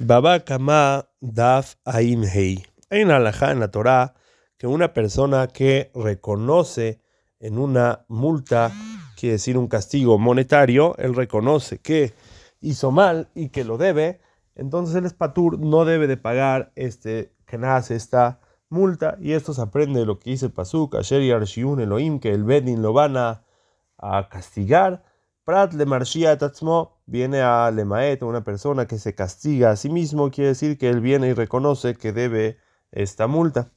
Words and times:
Baba 0.00 0.40
Kama 0.40 1.08
Daf 1.20 1.76
Aim 1.84 2.24
Hei. 2.24 2.66
Hay 2.90 3.04
una 3.04 3.16
alajá 3.16 3.52
en 3.52 3.60
la 3.60 3.70
Torah 3.70 4.14
que 4.58 4.66
una 4.66 4.92
persona 4.92 5.46
que 5.46 5.92
reconoce 5.94 7.00
en 7.38 7.58
una 7.58 8.04
multa, 8.08 8.72
quiere 9.16 9.34
decir 9.34 9.56
un 9.56 9.68
castigo 9.68 10.18
monetario, 10.18 10.96
él 10.98 11.14
reconoce 11.14 11.78
que 11.78 12.12
hizo 12.60 12.90
mal 12.90 13.28
y 13.36 13.50
que 13.50 13.62
lo 13.62 13.78
debe, 13.78 14.20
entonces 14.56 14.96
el 14.96 15.06
espatur 15.06 15.60
no 15.60 15.84
debe 15.84 16.08
de 16.08 16.16
pagar 16.16 16.72
este 16.74 17.32
que 17.46 17.56
nace 17.56 17.94
esta 17.94 18.40
multa 18.68 19.16
y 19.20 19.32
esto 19.32 19.54
se 19.54 19.62
aprende 19.62 20.00
de 20.00 20.06
lo 20.06 20.18
que 20.18 20.30
dice 20.30 20.50
Pasuk, 20.50 20.96
Asher 20.96 21.22
y 21.22 21.30
Elohim, 21.30 22.18
que 22.18 22.32
el 22.32 22.42
Bedin 22.42 22.82
lo 22.82 22.92
van 22.92 23.16
a 23.16 23.44
castigar 24.28 25.04
Prat 25.44 25.74
le 25.74 25.84
marshia 25.84 26.38
tatzmo 26.38 27.02
viene 27.04 27.42
a 27.42 27.70
lemaet, 27.70 28.22
una 28.22 28.42
persona 28.42 28.86
que 28.86 28.98
se 28.98 29.14
castiga 29.14 29.70
a 29.70 29.76
sí 29.76 29.90
mismo, 29.90 30.30
quiere 30.30 30.48
decir 30.48 30.78
que 30.78 30.88
él 30.88 31.00
viene 31.00 31.28
y 31.28 31.32
reconoce 31.34 31.96
que 31.96 32.12
debe 32.12 32.56
esta 32.92 33.26
multa. 33.26 33.70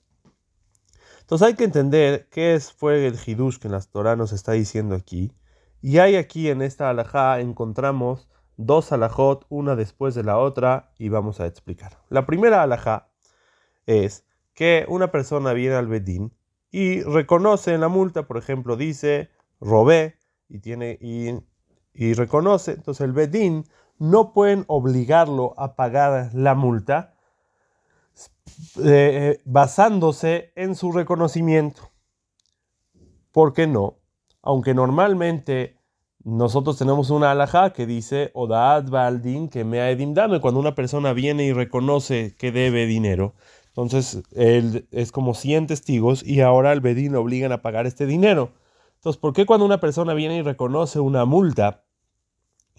Entonces 1.20 1.46
hay 1.46 1.56
que 1.56 1.66
entender 1.66 2.30
qué 2.32 2.54
es, 2.54 2.72
fue 2.72 3.06
el 3.06 3.20
hidush 3.26 3.58
que 3.58 3.68
en 3.68 3.74
las 3.74 3.90
Torah 3.90 4.16
nos 4.16 4.32
está 4.32 4.54
diciendo 4.54 4.96
aquí. 4.96 5.34
Y 5.82 5.98
hay 5.98 6.16
aquí 6.16 6.50
en 6.50 6.62
esta 6.62 6.90
alajá 6.90 7.42
encontramos 7.42 8.30
dos 8.56 8.94
alajot, 8.94 9.46
una 9.50 9.76
después 9.76 10.16
de 10.16 10.24
la 10.24 10.38
otra, 10.38 10.94
y 10.98 11.10
vamos 11.10 11.42
a 11.42 11.48
explicar. 11.48 12.00
La 12.08 12.26
primera 12.26 12.64
alajá 12.64 13.10
es 13.86 14.26
que 14.54 14.86
una 14.88 15.12
persona 15.12 15.52
viene 15.52 15.76
al 15.76 15.88
Bedín 15.88 16.34
y 16.72 17.02
reconoce 17.02 17.74
en 17.74 17.82
la 17.82 17.90
multa, 17.90 18.26
por 18.26 18.38
ejemplo, 18.38 18.78
dice 18.78 19.30
robé 19.60 20.18
y 20.48 20.60
tiene 20.60 20.98
y 21.98 22.14
reconoce, 22.14 22.74
entonces 22.74 23.04
el 23.04 23.12
Bedín 23.12 23.66
no 23.98 24.32
pueden 24.32 24.64
obligarlo 24.68 25.54
a 25.58 25.76
pagar 25.76 26.30
la 26.34 26.54
multa 26.54 27.16
eh, 28.84 29.42
basándose 29.46 30.52
en 30.56 30.76
su 30.76 30.92
reconocimiento. 30.92 31.92
¿Por 33.32 33.54
qué 33.54 33.68
no? 33.68 33.98
Aunque 34.44 34.74
normalmente 34.74 35.78
nosotros 36.24 36.78
tenemos 36.78 37.10
una 37.10 37.32
alajá 37.32 37.74
que 37.74 37.86
dice 37.86 38.32
Odaad 38.34 38.90
Baldin 38.90 39.50
que 39.50 39.64
me 39.64 39.90
edim 39.90 40.14
dame 40.14 40.40
cuando 40.40 40.60
una 40.60 40.76
persona 40.76 41.14
viene 41.14 41.46
y 41.46 41.54
reconoce 41.54 42.36
que 42.38 42.52
debe 42.52 42.86
dinero. 42.86 43.34
Entonces 43.68 44.24
él 44.36 44.88
es 44.92 45.12
como 45.12 45.34
100 45.34 45.68
testigos 45.68 46.24
y 46.24 46.42
ahora 46.42 46.74
el 46.74 46.82
Bedín 46.82 47.16
obligan 47.16 47.52
a 47.52 47.62
pagar 47.62 47.88
este 47.88 48.06
dinero. 48.06 48.52
Entonces, 48.96 49.20
¿por 49.20 49.34
qué 49.34 49.46
cuando 49.46 49.66
una 49.66 49.80
persona 49.80 50.14
viene 50.14 50.38
y 50.38 50.42
reconoce 50.42 51.00
una 51.00 51.26
multa 51.26 51.84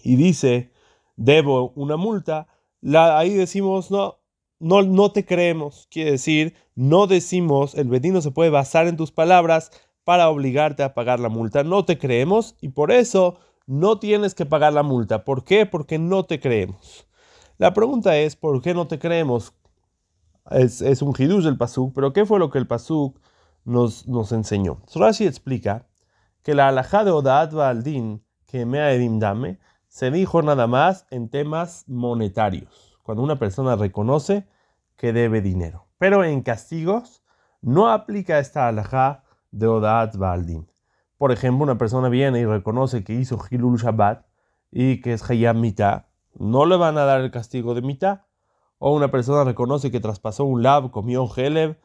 y 0.03 0.17
dice, 0.17 0.73
debo 1.17 1.73
una 1.75 1.97
multa, 1.97 2.47
la, 2.81 3.19
ahí 3.19 3.35
decimos, 3.35 3.91
no, 3.91 4.19
no, 4.61 4.83
no 4.83 5.13
te 5.13 5.25
creemos. 5.25 5.89
Quiere 5.91 6.13
decir, 6.13 6.55
no 6.75 7.07
decimos, 7.07 7.75
el 7.75 7.89
bedino 7.89 8.21
se 8.21 8.31
puede 8.31 8.51
basar 8.51 8.87
en 8.87 8.97
tus 8.97 9.11
palabras 9.13 9.71
para 10.05 10.29
obligarte 10.29 10.83
a 10.83 10.95
pagar 10.95 11.21
la 11.21 11.29
multa. 11.29 11.65
No 11.65 11.85
te 11.85 11.99
creemos 11.99 12.57
y 12.61 12.71
por 12.71 12.93
eso 12.93 13.39
no 13.67 13.99
tienes 13.99 14.35
que 14.35 14.47
pagar 14.47 14.73
la 14.73 14.83
multa. 14.83 15.25
¿Por 15.25 15.45
qué? 15.45 15.67
Porque 15.67 15.99
no 15.99 16.25
te 16.25 16.41
creemos. 16.41 17.07
La 17.59 17.75
pregunta 17.75 18.17
es, 18.17 18.37
¿por 18.37 18.63
qué 18.63 18.73
no 18.73 18.87
te 18.87 18.99
creemos? 18.99 19.53
Es, 20.51 21.03
un 21.03 21.13
hidush 21.17 21.45
del 21.45 21.59
pasuk, 21.59 21.93
pero 21.95 22.13
¿qué 22.13 22.25
fue 22.25 22.39
lo 22.39 22.51
que 22.51 22.59
el 22.59 22.67
pasuk 22.67 23.19
nos, 23.65 24.07
nos 24.09 24.33
enseñó? 24.33 24.81
Rashi 24.95 25.27
explica 25.27 25.87
que 26.43 26.55
la 26.55 26.69
alajá 26.69 27.05
de 27.05 27.11
Odaat 27.11 27.53
Baldin, 27.53 28.25
que 28.47 28.65
me 28.65 28.81
ha 28.81 28.97
dame, 29.19 29.59
se 29.89 30.11
dijo 30.11 30.43
nada 30.43 30.67
más 30.67 31.07
en 31.11 31.29
temas 31.29 31.85
monetarios, 31.89 32.99
cuando 33.03 33.23
una 33.23 33.39
persona 33.39 33.77
reconoce 33.77 34.47
que 34.97 35.13
debe 35.13 35.41
dinero. 35.41 35.87
Pero 35.99 36.25
en 36.25 36.43
castigos 36.43 37.25
no 37.61 37.89
aplica 37.89 38.39
esta 38.39 38.69
alajá 38.69 39.25
de 39.51 39.67
Odat 39.67 40.17
Baldin. 40.17 40.71
Por 41.17 41.33
ejemplo, 41.33 41.65
una 41.65 41.79
persona 41.79 42.09
viene 42.09 42.41
y 42.41 42.47
reconoce 42.47 43.03
que 43.03 43.15
hizo 43.15 43.39
Hilul 43.51 43.79
Shabbat 43.79 44.25
y 44.71 45.01
que 45.01 45.15
es 45.15 45.29
Hayam 45.29 45.61
Mitah, 45.61 46.09
no 46.39 46.67
le 46.67 46.77
van 46.77 46.97
a 46.99 47.05
dar 47.05 47.21
el 47.21 47.31
castigo 47.31 47.75
de 47.75 47.83
Mitah. 47.83 48.27
O 48.79 48.95
una 48.95 49.11
persona 49.11 49.43
reconoce 49.43 49.91
que 49.91 49.99
traspasó 49.99 50.45
un 50.45 50.63
lab, 50.63 50.93
comió 50.93 51.25
un 51.25 51.31
Heleb 51.35 51.81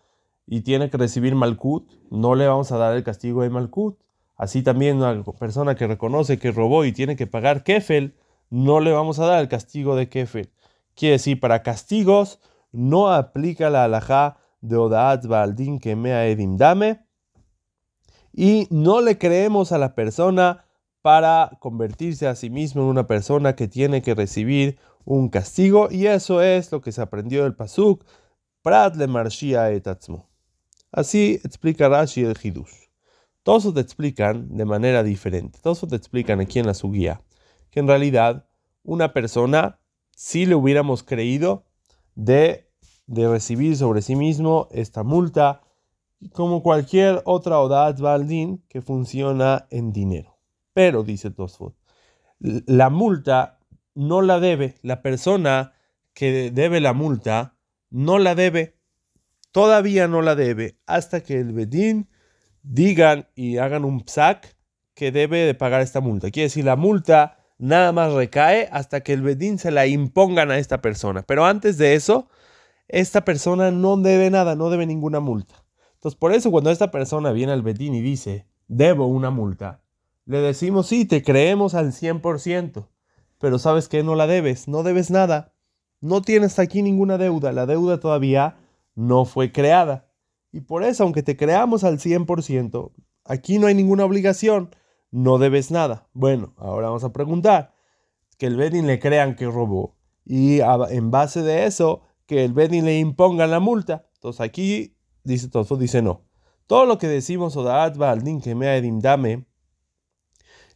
y 0.45 0.61
tiene 0.61 0.89
que 0.91 0.97
recibir 0.97 1.33
Malkut, 1.33 1.91
no 2.11 2.35
le 2.35 2.47
vamos 2.47 2.71
a 2.71 2.77
dar 2.77 2.95
el 2.95 3.03
castigo 3.03 3.41
de 3.41 3.49
Malkut. 3.49 4.02
Así 4.35 4.63
también 4.63 4.97
una 4.97 5.23
persona 5.23 5.75
que 5.75 5.87
reconoce 5.87 6.39
que 6.39 6.51
robó 6.51 6.85
y 6.85 6.91
tiene 6.91 7.15
que 7.15 7.27
pagar 7.27 7.63
kefel, 7.63 8.15
no 8.49 8.79
le 8.79 8.91
vamos 8.91 9.19
a 9.19 9.25
dar 9.25 9.41
el 9.41 9.47
castigo 9.47 9.95
de 9.95 10.09
kefel. 10.09 10.51
Quiere 10.95 11.13
decir, 11.13 11.39
para 11.39 11.63
castigos 11.63 12.39
no 12.71 13.11
aplica 13.11 13.69
la 13.69 13.85
alajá 13.85 14.37
de 14.61 14.77
Odaat 14.77 15.25
Baldin 15.25 15.79
que 15.79 15.95
mea 15.95 16.27
edim 16.27 16.57
dame 16.57 17.05
y 18.31 18.67
no 18.71 19.01
le 19.01 19.17
creemos 19.17 19.71
a 19.71 19.77
la 19.77 19.93
persona 19.93 20.65
para 21.01 21.51
convertirse 21.59 22.27
a 22.27 22.35
sí 22.35 22.49
mismo 22.49 22.81
en 22.81 22.87
una 22.87 23.05
persona 23.05 23.55
que 23.55 23.67
tiene 23.67 24.01
que 24.01 24.15
recibir 24.15 24.79
un 25.05 25.29
castigo 25.29 25.89
y 25.91 26.07
eso 26.07 26.41
es 26.41 26.71
lo 26.71 26.81
que 26.81 26.91
se 26.91 27.01
aprendió 27.01 27.43
del 27.43 27.55
pasuk 27.55 28.03
Prat 28.63 28.95
le 28.95 29.07
marshia 29.07 29.71
etatzmo. 29.71 30.29
Así 30.89 31.41
explica 31.43 31.89
Rashi 31.89 32.23
el 32.23 32.37
Hidush. 32.41 32.82
Todos 33.43 33.73
te 33.73 33.79
explican 33.81 34.55
de 34.55 34.65
manera 34.65 35.03
diferente. 35.03 35.59
Todos 35.61 35.87
te 35.87 35.95
explican 35.95 36.39
aquí 36.39 36.59
en 36.59 36.65
la 36.65 36.73
su 36.73 36.91
guía 36.91 37.21
que 37.73 37.79
en 37.79 37.87
realidad 37.87 38.45
una 38.83 39.13
persona, 39.13 39.79
si 40.11 40.45
le 40.45 40.53
hubiéramos 40.53 41.01
creído 41.01 41.65
de, 42.13 42.69
de 43.07 43.27
recibir 43.27 43.75
sobre 43.75 44.03
sí 44.03 44.15
mismo 44.15 44.67
esta 44.71 45.03
multa, 45.03 45.61
como 46.33 46.61
cualquier 46.61 47.23
otra 47.25 47.59
Odat 47.59 47.99
Baldin 47.99 48.63
que 48.69 48.83
funciona 48.83 49.67
en 49.71 49.91
dinero. 49.91 50.37
Pero, 50.73 51.03
dice 51.03 51.31
Tosfot, 51.31 51.75
la 52.39 52.91
multa 52.91 53.59
no 53.95 54.21
la 54.21 54.39
debe, 54.39 54.75
la 54.83 55.01
persona 55.01 55.73
que 56.13 56.51
debe 56.51 56.79
la 56.79 56.93
multa 56.93 57.57
no 57.89 58.19
la 58.19 58.35
debe, 58.35 58.77
todavía 59.51 60.07
no 60.07 60.21
la 60.21 60.35
debe, 60.35 60.77
hasta 60.85 61.21
que 61.21 61.39
el 61.39 61.53
Bedín 61.53 62.07
digan 62.63 63.27
y 63.35 63.57
hagan 63.57 63.85
un 63.85 64.03
psac 64.05 64.55
que 64.95 65.11
debe 65.11 65.39
de 65.39 65.53
pagar 65.53 65.81
esta 65.81 66.01
multa. 66.01 66.31
Quiere 66.31 66.45
decir, 66.45 66.65
la 66.65 66.75
multa 66.75 67.37
nada 67.57 67.91
más 67.91 68.13
recae 68.13 68.67
hasta 68.71 69.01
que 69.01 69.13
el 69.13 69.21
bedín 69.21 69.59
se 69.59 69.71
la 69.71 69.85
impongan 69.85 70.51
a 70.51 70.57
esta 70.57 70.81
persona. 70.81 71.23
Pero 71.23 71.45
antes 71.45 71.77
de 71.77 71.95
eso, 71.95 72.27
esta 72.87 73.25
persona 73.25 73.71
no 73.71 73.97
debe 73.97 74.29
nada, 74.29 74.55
no 74.55 74.69
debe 74.69 74.85
ninguna 74.85 75.19
multa. 75.19 75.63
Entonces, 75.95 76.17
por 76.17 76.33
eso 76.33 76.51
cuando 76.51 76.69
esta 76.69 76.91
persona 76.91 77.31
viene 77.31 77.53
al 77.53 77.61
bedín 77.61 77.95
y 77.95 78.01
dice, 78.01 78.45
debo 78.67 79.07
una 79.07 79.29
multa, 79.29 79.81
le 80.25 80.39
decimos, 80.39 80.87
sí, 80.87 81.05
te 81.05 81.23
creemos 81.23 81.75
al 81.75 81.91
100%, 81.91 82.87
pero 83.39 83.59
sabes 83.59 83.87
que 83.87 84.03
no 84.03 84.15
la 84.15 84.27
debes, 84.27 84.67
no 84.67 84.83
debes 84.83 85.11
nada, 85.11 85.53
no 86.01 86.21
tienes 86.21 86.59
aquí 86.59 86.81
ninguna 86.81 87.17
deuda, 87.17 87.51
la 87.51 87.65
deuda 87.65 87.99
todavía 87.99 88.57
no 88.95 89.25
fue 89.25 89.51
creada. 89.51 90.07
Y 90.53 90.61
por 90.61 90.83
eso, 90.83 91.03
aunque 91.03 91.23
te 91.23 91.35
creamos 91.35 91.83
al 91.83 91.97
100%, 91.97 92.91
aquí 93.25 93.57
no 93.57 93.65
hay 93.65 93.73
ninguna 93.73 94.05
obligación, 94.05 94.73
no 95.09 95.39
debes 95.39 95.71
nada. 95.71 96.07
Bueno, 96.13 96.53
ahora 96.57 96.87
vamos 96.87 97.03
a 97.03 97.11
preguntar, 97.11 97.73
que 98.37 98.45
el 98.45 98.55
Bedin 98.55 98.85
le 98.85 98.99
crean 98.99 99.35
que 99.35 99.47
robó 99.47 99.97
y 100.23 100.59
en 100.61 101.11
base 101.11 101.41
de 101.41 101.65
eso, 101.65 102.01
que 102.27 102.45
el 102.45 102.53
Bedin 102.53 102.85
le 102.85 102.99
imponga 102.99 103.47
la 103.47 103.59
multa. 103.59 104.05
Entonces 104.13 104.41
aquí 104.41 104.95
dice 105.23 105.49
todo, 105.49 105.75
dice 105.75 106.03
no. 106.03 106.21
Todo 106.67 106.85
lo 106.85 106.99
que 106.99 107.07
decimos 107.07 107.57
Odaat 107.57 107.97
Baldin 107.97 108.39
que 108.39 108.53
me 108.53 108.79
dame 109.01 109.45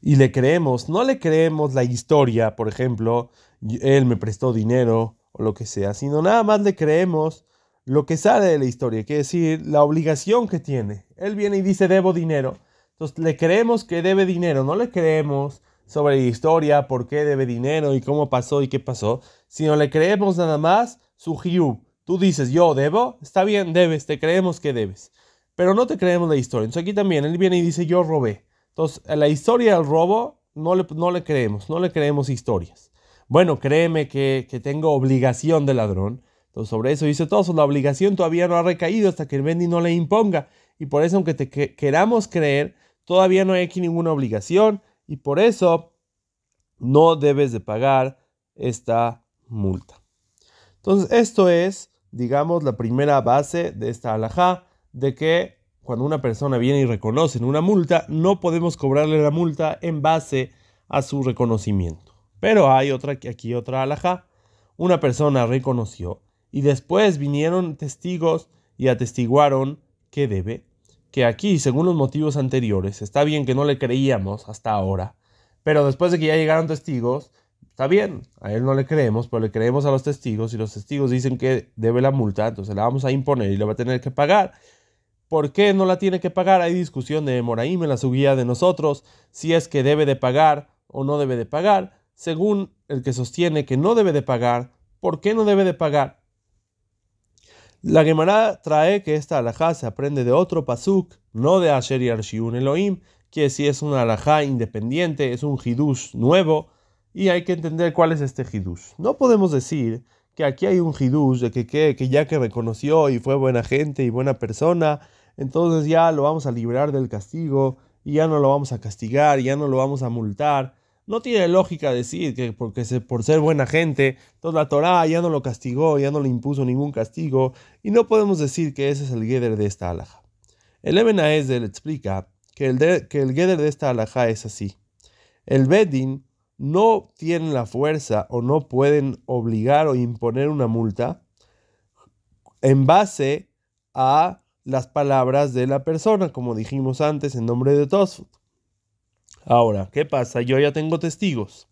y 0.02 0.16
le 0.16 0.32
creemos, 0.32 0.90
no 0.90 1.04
le 1.04 1.20
creemos 1.20 1.76
la 1.76 1.84
historia, 1.84 2.56
por 2.56 2.68
ejemplo, 2.68 3.30
él 3.62 4.06
me 4.06 4.18
prestó 4.18 4.54
dinero 4.54 5.18
o 5.32 5.44
lo 5.44 5.54
que 5.54 5.68
sea, 5.68 5.94
sino 5.94 6.24
nada 6.24 6.44
más 6.44 6.62
le 6.62 6.76
creemos 6.76 7.46
lo 7.88 8.06
que 8.06 8.18
sale 8.18 8.48
de 8.48 8.60
la 8.60 8.66
historia, 8.66 9.06
quiere 9.06 9.20
decir 9.20 9.66
la 9.66 9.82
obligación 9.82 10.50
que 10.50 10.60
tiene. 10.60 11.06
Él 11.16 11.36
viene 11.36 11.56
y 11.58 11.62
dice 11.62 11.88
debo 11.88 12.12
dinero. 12.12 12.58
Entonces 12.92 13.18
le 13.18 13.38
creemos 13.38 13.86
que 13.86 14.02
debe 14.02 14.26
dinero, 14.26 14.66
no 14.66 14.76
le 14.76 14.92
creemos 14.92 15.62
sobre 15.86 16.18
la 16.18 16.24
historia, 16.24 16.90
por 16.90 17.08
qué 17.08 17.24
debe 17.24 17.46
dinero 17.46 17.96
y 17.96 18.02
cómo 18.02 18.30
pasó 18.30 18.62
y 18.62 18.68
qué 18.68 18.82
pasó, 18.82 19.22
sino 19.48 19.78
le 19.78 19.90
creemos 19.90 20.36
nada 20.36 20.58
más 20.58 21.00
su 21.16 21.40
hiu. 21.42 21.82
Tú 22.04 22.18
dices, 22.18 22.52
yo 22.52 22.74
debo, 22.76 23.20
está 23.22 23.46
bien, 23.46 23.72
debes, 23.72 24.06
te 24.06 24.20
creemos 24.20 24.60
que 24.60 24.74
debes. 24.74 25.14
Pero 25.56 25.74
no 25.74 25.88
te 25.88 25.98
creemos 25.98 26.28
la 26.28 26.36
historia. 26.36 26.66
Entonces 26.66 26.82
aquí 26.82 26.94
también 26.94 27.24
él 27.24 27.38
viene 27.38 27.58
y 27.58 27.62
dice, 27.62 27.86
yo 27.86 28.04
robé. 28.04 28.46
Entonces, 28.70 29.02
la 29.08 29.30
historia 29.30 29.78
del 29.78 29.86
robo 29.86 30.42
no 30.56 30.76
le, 30.76 30.86
no 30.94 31.10
le 31.10 31.24
creemos, 31.24 31.70
no 31.70 31.80
le 31.80 31.90
creemos 31.94 32.28
historias. 32.28 32.92
Bueno, 33.30 33.62
créeme 33.62 34.10
que, 34.10 34.46
que 34.50 34.60
tengo 34.60 34.92
obligación 34.92 35.66
de 35.66 35.74
ladrón 35.74 36.22
sobre 36.66 36.92
eso 36.92 37.06
dice 37.06 37.28
todo, 37.28 37.54
la 37.54 37.64
obligación 37.64 38.16
todavía 38.16 38.48
no 38.48 38.56
ha 38.56 38.64
recaído 38.64 39.10
hasta 39.10 39.28
que 39.28 39.36
el 39.36 39.42
Bendi 39.42 39.68
no 39.68 39.82
le 39.82 39.94
imponga. 39.94 40.50
Y 40.80 40.88
por 40.88 41.04
eso, 41.04 41.18
aunque 41.18 41.34
te 41.34 41.50
queramos 41.50 42.28
creer, 42.28 42.76
todavía 43.06 43.46
no 43.46 43.54
hay 43.54 43.64
aquí 43.64 43.82
ninguna 43.82 44.12
obligación. 44.12 44.82
Y 45.08 45.18
por 45.18 45.40
eso 45.40 45.94
no 46.80 47.16
debes 47.16 47.52
de 47.52 47.60
pagar 47.60 48.20
esta 48.56 49.24
multa. 49.48 50.02
Entonces, 50.78 51.12
esto 51.12 51.50
es, 51.50 51.92
digamos, 52.12 52.64
la 52.64 52.78
primera 52.78 53.22
base 53.22 53.72
de 53.72 53.90
esta 53.90 54.14
alajá, 54.14 54.68
de 54.94 55.16
que 55.16 55.58
cuando 55.82 56.06
una 56.06 56.22
persona 56.22 56.58
viene 56.58 56.82
y 56.82 56.86
reconoce 56.86 57.44
una 57.44 57.62
multa, 57.62 58.06
no 58.10 58.40
podemos 58.40 58.78
cobrarle 58.78 59.22
la 59.22 59.32
multa 59.32 59.78
en 59.82 60.02
base 60.02 60.52
a 60.88 61.02
su 61.02 61.24
reconocimiento. 61.24 62.14
Pero 62.40 62.72
hay 62.72 62.92
otra, 62.92 63.14
aquí 63.14 63.54
otra 63.54 63.84
alajá. 63.84 64.28
Una 64.76 65.00
persona 65.00 65.46
reconoció 65.46 66.22
y 66.52 66.62
después 66.62 67.18
vinieron 67.18 67.76
testigos 67.76 68.50
y 68.78 68.88
atestiguaron 68.88 69.80
que 70.10 70.28
debe. 70.28 70.64
Que 71.12 71.26
aquí, 71.26 71.60
según 71.60 71.86
los 71.86 71.96
motivos 71.96 72.38
anteriores, 72.38 73.02
está 73.02 73.24
bien 73.24 73.46
que 73.46 73.56
no 73.56 73.66
le 73.66 73.78
creíamos 73.78 74.50
hasta 74.50 74.72
ahora, 74.72 75.16
pero 75.64 75.86
después 75.86 76.12
de 76.12 76.20
que 76.20 76.28
ya 76.28 76.36
llegaron 76.36 76.68
testigos, 76.68 77.32
está 77.70 77.88
bien, 77.88 78.24
a 78.42 78.54
él 78.54 78.64
no 78.64 78.74
le 78.74 78.86
creemos, 78.86 79.28
pero 79.28 79.40
le 79.40 79.52
creemos 79.52 79.86
a 79.86 79.92
los 79.92 80.04
testigos 80.04 80.54
y 80.54 80.58
los 80.58 80.74
testigos 80.74 81.12
dicen 81.12 81.38
que 81.38 81.72
debe 81.76 82.02
la 82.02 82.12
multa, 82.12 82.48
entonces 82.48 82.76
la 82.76 82.84
vamos 82.84 83.06
a 83.06 83.12
imponer 83.12 83.52
y 83.52 83.58
le 83.58 83.66
va 83.66 83.74
a 83.74 83.76
tener 83.76 84.02
que 84.02 84.12
pagar. 84.12 84.54
¿Por 85.28 85.52
qué 85.52 85.74
no 85.74 85.86
la 85.86 86.00
tiene 86.00 86.20
que 86.20 86.30
pagar? 86.30 86.62
Hay 86.62 86.74
discusión 86.74 87.26
de 87.26 87.42
Moraim 87.42 87.84
en 87.84 87.90
la 87.90 87.98
subida 87.98 88.36
de 88.36 88.46
nosotros, 88.46 89.04
si 89.32 89.54
es 89.54 89.68
que 89.68 89.84
debe 89.84 90.06
de 90.06 90.16
pagar 90.16 90.70
o 90.88 91.04
no 91.04 91.18
debe 91.18 91.36
de 91.36 91.46
pagar. 91.46 92.00
Según 92.16 92.74
el 92.88 93.04
que 93.04 93.14
sostiene 93.14 93.66
que 93.66 93.76
no 93.76 93.94
debe 93.94 94.14
de 94.14 94.22
pagar, 94.22 94.72
¿por 95.00 95.20
qué 95.20 95.34
no 95.34 95.44
debe 95.44 95.66
de 95.66 95.74
pagar? 95.74 96.22
La 97.90 98.04
Gemara 98.04 98.60
trae 98.62 99.02
que 99.02 99.16
esta 99.16 99.38
alajá 99.38 99.74
se 99.74 99.86
aprende 99.86 100.26
de 100.26 100.34
otro 100.34 100.66
pasuk, 100.66 101.14
no 101.32 101.62
de 101.62 101.72
Asher 101.72 102.02
y 102.02 102.10
Arshiun 102.10 102.58
Elohim, 102.58 103.00
que 103.30 103.50
si 103.50 103.66
es 103.66 103.82
una 103.82 104.02
alajá 104.02 104.44
independiente, 104.44 105.32
es 105.32 105.42
un 105.42 105.58
hidush 105.64 106.14
nuevo, 106.14 106.68
y 107.14 107.30
hay 107.30 107.46
que 107.46 107.54
entender 107.54 107.94
cuál 107.94 108.12
es 108.12 108.20
este 108.20 108.46
hidush. 108.52 108.92
No 108.98 109.16
podemos 109.16 109.54
decir 109.54 110.04
que 110.36 110.44
aquí 110.44 110.66
hay 110.66 110.82
un 110.82 110.94
hidush 111.00 111.40
de 111.40 111.50
que, 111.50 111.66
que, 111.66 111.96
que, 111.98 112.10
ya 112.10 112.28
que 112.28 112.38
reconoció 112.38 113.08
y 113.08 113.20
fue 113.20 113.36
buena 113.36 113.64
gente 113.64 114.04
y 114.04 114.10
buena 114.10 114.38
persona, 114.38 115.00
entonces 115.38 115.90
ya 115.90 116.12
lo 116.12 116.24
vamos 116.24 116.46
a 116.46 116.52
librar 116.52 116.92
del 116.92 117.08
castigo 117.08 117.78
y 118.04 118.16
ya 118.16 118.28
no 118.28 118.40
lo 118.40 118.50
vamos 118.50 118.74
a 118.74 118.82
castigar, 118.82 119.40
ya 119.40 119.56
no 119.56 119.70
lo 119.70 119.78
vamos 119.78 120.04
a 120.04 120.10
multar. 120.10 120.76
No 121.08 121.22
tiene 121.22 121.48
lógica 121.48 121.94
decir 121.94 122.36
que 122.36 122.52
porque 122.52 122.84
se, 122.84 123.00
por 123.00 123.24
ser 123.24 123.40
buena 123.40 123.66
gente, 123.66 124.18
toda 124.42 124.62
la 124.62 124.70
Torah 124.70 125.08
ya 125.08 125.22
no 125.22 125.30
lo 125.30 125.42
castigó, 125.42 125.98
ya 125.98 126.12
no 126.12 126.20
le 126.20 126.28
impuso 126.28 126.66
ningún 126.66 126.92
castigo, 126.92 127.54
y 127.82 127.92
no 127.92 128.08
podemos 128.08 128.40
decir 128.40 128.74
que 128.74 128.90
ese 128.90 129.06
es 129.06 129.12
el 129.12 129.24
Geder 129.24 129.56
de 129.56 129.66
esta 129.66 129.90
alhaja. 129.90 130.22
El 130.84 130.98
Eben 130.98 131.16
le 131.16 131.66
explica 131.66 132.28
que 132.56 132.68
el, 132.68 132.78
de, 132.78 133.08
que 133.08 133.22
el 133.22 133.34
Geder 133.34 133.58
de 133.58 133.70
esta 133.70 133.90
alhaja 133.90 134.28
es 134.28 134.46
así. 134.46 134.76
El 135.46 135.66
Bedin 135.66 136.26
no 136.58 137.08
tiene 137.18 137.54
la 137.54 137.66
fuerza 137.66 138.28
o 138.30 138.42
no 138.42 138.68
pueden 138.68 139.24
obligar 139.26 139.88
o 139.88 139.96
imponer 139.96 140.50
una 140.50 140.68
multa 140.68 141.22
en 142.62 142.86
base 142.86 143.50
a 143.94 144.44
las 144.66 144.88
palabras 144.88 145.54
de 145.54 145.68
la 145.68 145.86
persona, 145.86 146.34
como 146.34 146.54
dijimos 146.54 147.00
antes 147.00 147.36
en 147.36 147.46
nombre 147.46 147.78
de 147.78 147.88
Tosfot. 147.88 148.37
Ahora, 149.50 149.90
¿qué 149.94 150.04
pasa? 150.04 150.42
Yo 150.42 150.60
ya 150.60 150.74
tengo 150.74 151.00
testigos 151.00 151.70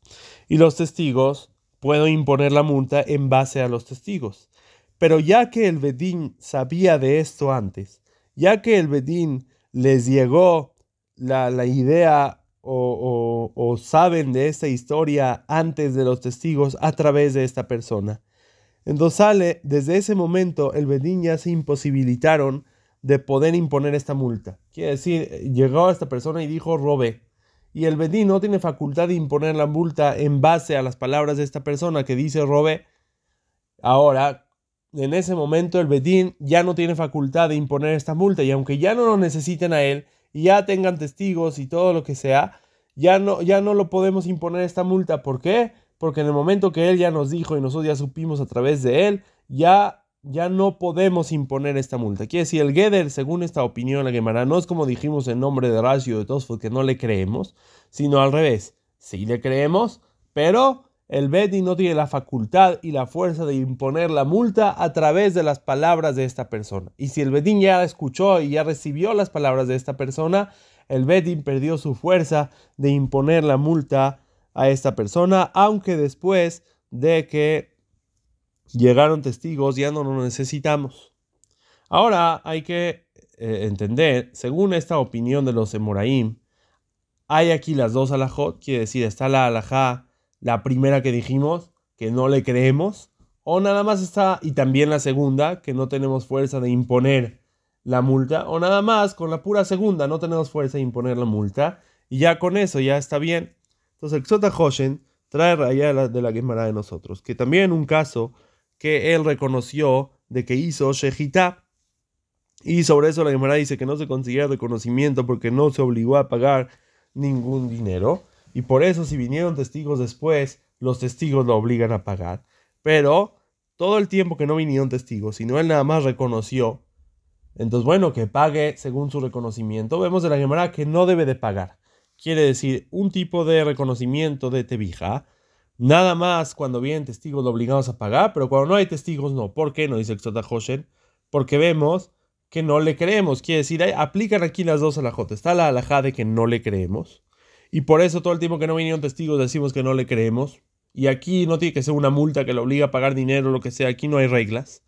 y 0.47 0.57
los 0.57 0.77
testigos 0.77 1.51
puedo 1.81 2.07
imponer 2.07 2.53
la 2.53 2.63
multa 2.63 3.03
en 3.05 3.27
base 3.29 3.61
a 3.61 3.67
los 3.67 3.83
testigos. 3.83 4.49
Pero 4.97 5.19
ya 5.19 5.49
que 5.49 5.67
el 5.67 5.79
Bedín 5.79 6.37
sabía 6.39 6.97
de 6.97 7.19
esto 7.19 7.51
antes, 7.51 8.01
ya 8.33 8.61
que 8.61 8.79
el 8.79 8.87
Bedín 8.87 9.47
les 9.73 10.05
llegó 10.05 10.73
la, 11.17 11.65
idea 11.65 12.41
o, 12.61 13.51
o, 13.53 13.77
saben 13.77 14.31
de 14.31 14.47
esta 14.47 14.69
historia 14.69 15.43
antes 15.49 15.95
de 15.95 16.05
los 16.05 16.21
testigos 16.21 16.77
a 16.79 16.93
través 16.93 17.33
de 17.33 17.43
esta 17.43 17.67
persona. 17.67 18.21
Entonces 18.85 19.17
sale, 19.17 19.59
desde 19.63 19.97
ese 19.97 20.15
momento 20.15 20.73
el 20.73 20.85
Bedín 20.85 21.23
ya 21.23 21.37
se 21.37 21.49
imposibilitaron 21.49 22.63
de 23.01 23.19
poder 23.19 23.53
imponer 23.53 23.95
esta 23.95 24.13
multa. 24.13 24.59
Quiere 24.71 24.91
decir, 24.91 25.29
llegó 25.53 25.89
esta 25.89 26.07
persona 26.07 26.41
y 26.41 26.47
dijo, 26.47 26.77
robe 26.77 27.24
y 27.75 27.87
el 27.87 27.97
Bedín 27.97 28.29
no 28.29 28.39
tiene 28.39 28.59
facultad 28.59 29.09
de 29.09 29.15
imponer 29.15 29.53
la 29.57 29.65
multa 29.65 30.17
en 30.17 30.39
base 30.39 30.77
a 30.77 30.81
las 30.81 30.95
palabras 30.95 31.35
de 31.35 31.43
esta 31.43 31.65
persona 31.65 32.05
que 32.05 32.15
dice 32.15 32.45
robe. 32.45 32.85
Ahora, 33.81 34.47
en 34.93 35.13
ese 35.13 35.35
momento 35.35 35.81
el 35.81 35.87
Bedín 35.87 36.37
ya 36.39 36.63
no 36.63 36.73
tiene 36.73 36.95
facultad 36.95 37.49
de 37.49 37.55
imponer 37.55 37.93
esta 37.93 38.13
multa 38.13 38.43
y 38.43 38.51
aunque 38.51 38.77
ya 38.77 38.95
no 38.95 39.05
lo 39.05 39.17
necesiten 39.17 39.73
a 39.73 39.83
él 39.83 40.05
y 40.31 40.43
ya 40.43 40.65
tengan 40.65 40.97
testigos 40.97 41.59
y 41.59 41.67
todo 41.67 41.91
lo 41.91 42.03
que 42.03 42.15
sea, 42.15 42.61
ya 42.95 43.19
no, 43.19 43.41
ya 43.41 43.59
no 43.59 43.73
lo 43.73 43.89
podemos 43.89 44.25
imponer 44.25 44.61
esta 44.61 44.85
multa. 44.85 45.21
¿Por 45.21 45.41
qué? 45.41 45.73
Porque 45.97 46.21
en 46.21 46.27
el 46.27 46.33
momento 46.33 46.71
que 46.71 46.89
él 46.89 46.97
ya 46.97 47.11
nos 47.11 47.29
dijo 47.29 47.57
y 47.57 47.61
nosotros 47.61 47.87
ya 47.87 47.97
supimos 47.97 48.39
a 48.39 48.45
través 48.45 48.83
de 48.83 49.09
él, 49.09 49.23
ya 49.49 50.04
ya 50.27 50.49
no 50.49 50.77
podemos 50.79 51.31
imponer 51.31 51.77
esta 51.77 51.97
multa. 51.97 52.27
Quiere 52.27 52.43
decir, 52.43 52.61
el 52.61 52.73
Geder, 52.73 53.11
según 53.11 53.43
esta 53.43 53.63
opinión, 53.63 54.05
la 54.05 54.11
Gemara, 54.11 54.45
no 54.45 54.57
es 54.57 54.65
como 54.65 54.85
dijimos 54.85 55.27
en 55.27 55.39
nombre 55.39 55.69
de 55.69 55.81
Rashi 55.81 56.11
de 56.11 56.25
todos, 56.25 56.47
que 56.59 56.69
no 56.69 56.83
le 56.83 56.97
creemos, 56.97 57.55
sino 57.89 58.19
al 58.21 58.31
revés. 58.31 58.75
Sí 58.97 59.25
le 59.25 59.39
creemos, 59.39 60.01
pero 60.33 60.85
el 61.07 61.29
Bedi 61.29 61.61
no 61.61 61.75
tiene 61.75 61.93
la 61.93 62.07
facultad 62.07 62.79
y 62.81 62.91
la 62.91 63.05
fuerza 63.05 63.45
de 63.45 63.53
imponer 63.53 64.09
la 64.09 64.23
multa 64.23 64.73
a 64.83 64.91
través 64.93 65.35
de 65.35 65.43
las 65.43 65.59
palabras 65.59 66.15
de 66.15 66.25
esta 66.25 66.49
persona. 66.49 66.91
Y 66.97 67.09
si 67.09 67.21
el 67.21 67.29
Bedín 67.29 67.61
ya 67.61 67.83
escuchó 67.83 68.41
y 68.41 68.49
ya 68.49 68.63
recibió 68.63 69.13
las 69.13 69.29
palabras 69.29 69.67
de 69.67 69.75
esta 69.75 69.97
persona, 69.97 70.49
el 70.89 71.05
Bedín 71.05 71.43
perdió 71.43 71.77
su 71.77 71.93
fuerza 71.93 72.49
de 72.77 72.89
imponer 72.89 73.43
la 73.43 73.57
multa 73.57 74.21
a 74.55 74.69
esta 74.69 74.95
persona, 74.95 75.51
aunque 75.53 75.95
después 75.97 76.63
de 76.89 77.27
que 77.27 77.74
llegaron 78.71 79.21
testigos, 79.21 79.75
ya 79.75 79.91
no 79.91 80.03
lo 80.03 80.23
necesitamos. 80.23 81.13
Ahora 81.89 82.41
hay 82.43 82.61
que 82.63 83.07
eh, 83.37 83.65
entender, 83.67 84.29
según 84.33 84.73
esta 84.73 84.97
opinión 84.97 85.45
de 85.45 85.53
los 85.53 85.73
Emoraim, 85.73 86.39
hay 87.27 87.51
aquí 87.51 87.73
las 87.73 87.93
dos 87.93 88.11
alajot, 88.11 88.63
quiere 88.63 88.81
decir, 88.81 89.03
está 89.03 89.29
la 89.29 89.47
alajá, 89.47 90.07
la 90.39 90.63
primera 90.63 91.01
que 91.01 91.11
dijimos, 91.11 91.71
que 91.97 92.11
no 92.11 92.27
le 92.27 92.43
creemos, 92.43 93.11
o 93.43 93.59
nada 93.59 93.83
más 93.83 94.01
está, 94.01 94.39
y 94.41 94.51
también 94.51 94.89
la 94.89 94.99
segunda, 94.99 95.61
que 95.61 95.73
no 95.73 95.87
tenemos 95.87 96.25
fuerza 96.25 96.59
de 96.59 96.69
imponer 96.69 97.41
la 97.83 98.01
multa, 98.01 98.47
o 98.47 98.59
nada 98.59 98.81
más 98.81 99.13
con 99.13 99.29
la 99.29 99.41
pura 99.43 99.65
segunda, 99.65 100.07
no 100.07 100.19
tenemos 100.19 100.49
fuerza 100.49 100.77
de 100.77 100.83
imponer 100.83 101.17
la 101.17 101.25
multa, 101.25 101.79
y 102.09 102.19
ya 102.19 102.39
con 102.39 102.57
eso 102.57 102.79
ya 102.79 102.97
está 102.97 103.19
bien. 103.19 103.55
Entonces 103.93 104.19
el 104.19 104.25
Xota 104.25 104.51
Hoshen 104.55 105.03
trae 105.29 105.55
raya 105.55 106.07
de 106.07 106.21
la 106.21 106.31
Gemara 106.31 106.65
de 106.65 106.73
nosotros, 106.73 107.21
que 107.21 107.35
también 107.35 107.71
un 107.71 107.85
caso 107.85 108.33
que 108.85 109.15
él 109.15 109.25
reconoció 109.25 110.11
de 110.29 110.45
que 110.45 110.53
hizo 110.53 110.93
Shejitá. 110.93 111.63
Y 112.63 112.83
sobre 112.83 113.09
eso 113.09 113.23
la 113.23 113.31
Gemara 113.31 113.55
dice 113.55 113.79
que 113.79 113.87
no 113.87 113.97
se 113.97 114.07
considera 114.07 114.45
reconocimiento 114.45 115.25
porque 115.25 115.49
no 115.49 115.71
se 115.71 115.81
obligó 115.81 116.17
a 116.17 116.29
pagar 116.29 116.69
ningún 117.15 117.67
dinero. 117.67 118.21
Y 118.53 118.61
por 118.61 118.83
eso 118.83 119.03
si 119.03 119.17
vinieron 119.17 119.55
testigos 119.55 119.97
después, 119.97 120.61
los 120.79 120.99
testigos 120.99 121.47
lo 121.47 121.55
obligan 121.55 121.93
a 121.93 122.03
pagar. 122.03 122.45
Pero 122.83 123.33
todo 123.75 123.97
el 123.97 124.07
tiempo 124.07 124.37
que 124.37 124.45
no 124.45 124.55
vinieron 124.55 124.87
testigos, 124.87 125.37
sino 125.37 125.59
él 125.59 125.67
nada 125.67 125.83
más 125.83 126.03
reconoció, 126.03 126.83
entonces 127.55 127.85
bueno, 127.85 128.13
que 128.13 128.27
pague 128.27 128.77
según 128.77 129.09
su 129.09 129.19
reconocimiento. 129.19 129.99
Vemos 129.99 130.21
de 130.21 130.29
la 130.29 130.37
Gemara 130.37 130.71
que 130.71 130.85
no 130.85 131.07
debe 131.07 131.25
de 131.25 131.33
pagar. 131.33 131.79
Quiere 132.21 132.41
decir, 132.41 132.87
un 132.91 133.09
tipo 133.09 133.45
de 133.45 133.63
reconocimiento 133.63 134.51
de 134.51 134.63
tebija 134.63 135.25
Nada 135.77 136.15
más 136.15 136.55
cuando 136.55 136.79
vienen 136.79 137.05
testigos 137.05 137.43
lo 137.43 137.49
obligamos 137.49 137.89
a 137.89 137.97
pagar, 137.97 138.31
pero 138.33 138.47
cuando 138.47 138.69
no 138.69 138.75
hay 138.75 138.85
testigos 138.85 139.33
no. 139.33 139.53
¿Por 139.53 139.73
qué 139.73 139.87
no? 139.87 139.97
Dice 139.97 140.13
Exota 140.13 140.41
Hoshen. 140.49 140.87
Porque 141.29 141.57
vemos 141.57 142.11
que 142.49 142.63
no 142.63 142.79
le 142.79 142.95
creemos. 142.95 143.41
Quiere 143.41 143.59
decir, 143.59 143.83
aplican 143.83 144.43
aquí 144.43 144.63
las 144.63 144.79
dos 144.79 144.97
a 144.97 145.01
la 145.01 145.11
J. 145.11 145.33
Está 145.33 145.53
la 145.53 145.67
alajá 145.67 146.01
de 146.01 146.13
que 146.13 146.23
no 146.23 146.47
le 146.47 146.61
creemos. 146.61 147.23
Y 147.71 147.81
por 147.81 148.01
eso 148.01 148.21
todo 148.21 148.31
el 148.31 148.39
tiempo 148.39 148.59
que 148.59 148.67
no 148.67 148.75
vinieron 148.75 149.01
testigos 149.01 149.37
decimos 149.37 149.73
que 149.73 149.83
no 149.83 149.93
le 149.93 150.05
creemos. 150.05 150.61
Y 150.93 151.07
aquí 151.07 151.45
no 151.45 151.59
tiene 151.59 151.73
que 151.73 151.83
ser 151.83 151.93
una 151.93 152.09
multa 152.09 152.45
que 152.45 152.53
lo 152.53 152.63
obliga 152.63 152.85
a 152.85 152.91
pagar 152.91 153.15
dinero 153.15 153.49
o 153.49 153.51
lo 153.51 153.59
que 153.59 153.71
sea. 153.71 153.89
Aquí 153.89 154.07
no 154.07 154.17
hay 154.17 154.27
reglas. 154.27 154.81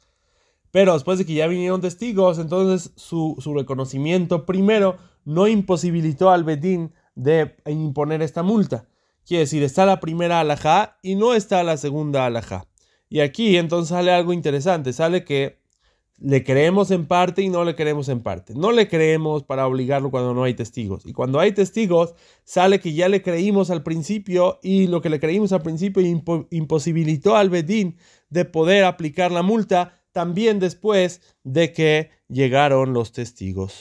Pero 0.72 0.94
después 0.94 1.18
de 1.18 1.26
que 1.26 1.34
ya 1.34 1.48
vinieron 1.48 1.82
testigos, 1.82 2.40
entonces 2.40 2.94
su, 2.96 3.36
su 3.40 3.54
reconocimiento 3.54 4.46
primero 4.46 4.98
no 5.26 5.48
imposibilitó 5.50 6.30
al 6.30 6.46
Bedín 6.46 6.94
de 7.16 7.58
imponer 7.66 8.22
esta 8.22 8.44
multa. 8.44 8.88
Quiere 9.28 9.42
decir, 9.42 9.62
está 9.62 9.86
la 9.86 10.00
primera 10.00 10.40
alajá 10.40 10.98
y 11.04 11.16
no 11.16 11.34
está 11.34 11.62
la 11.62 11.76
segunda 11.76 12.26
alajá. 12.26 12.66
Y 13.10 13.20
aquí 13.20 13.58
entonces 13.58 13.90
sale 13.90 14.12
algo 14.12 14.32
interesante, 14.32 14.94
sale 14.94 15.26
que 15.26 15.60
le 16.18 16.46
creemos 16.46 16.92
en 16.92 17.08
parte 17.08 17.42
y 17.42 17.50
no 17.50 17.66
le 17.66 17.76
creemos 17.76 18.08
en 18.08 18.22
parte. 18.22 18.54
No 18.56 18.72
le 18.72 18.88
creemos 18.88 19.44
para 19.44 19.68
obligarlo 19.68 20.12
cuando 20.12 20.34
no 20.34 20.44
hay 20.44 20.54
testigos. 20.54 21.06
Y 21.06 21.12
cuando 21.12 21.42
hay 21.42 21.52
testigos, 21.52 22.16
sale 22.46 22.80
que 22.80 22.94
ya 22.94 23.10
le 23.10 23.22
creímos 23.22 23.70
al 23.70 23.84
principio 23.84 24.60
y 24.64 24.88
lo 24.88 25.02
que 25.02 25.10
le 25.10 25.20
creímos 25.20 25.52
al 25.52 25.62
principio 25.62 26.02
imposibilitó 26.50 27.36
al 27.36 27.50
Bedín 27.50 27.98
de 28.30 28.46
poder 28.46 28.86
aplicar 28.86 29.34
la 29.34 29.44
multa 29.44 29.94
también 30.14 30.60
después 30.60 31.22
de 31.44 31.74
que 31.74 32.12
llegaron 32.30 32.94
los 32.94 33.12
testigos. 33.12 33.74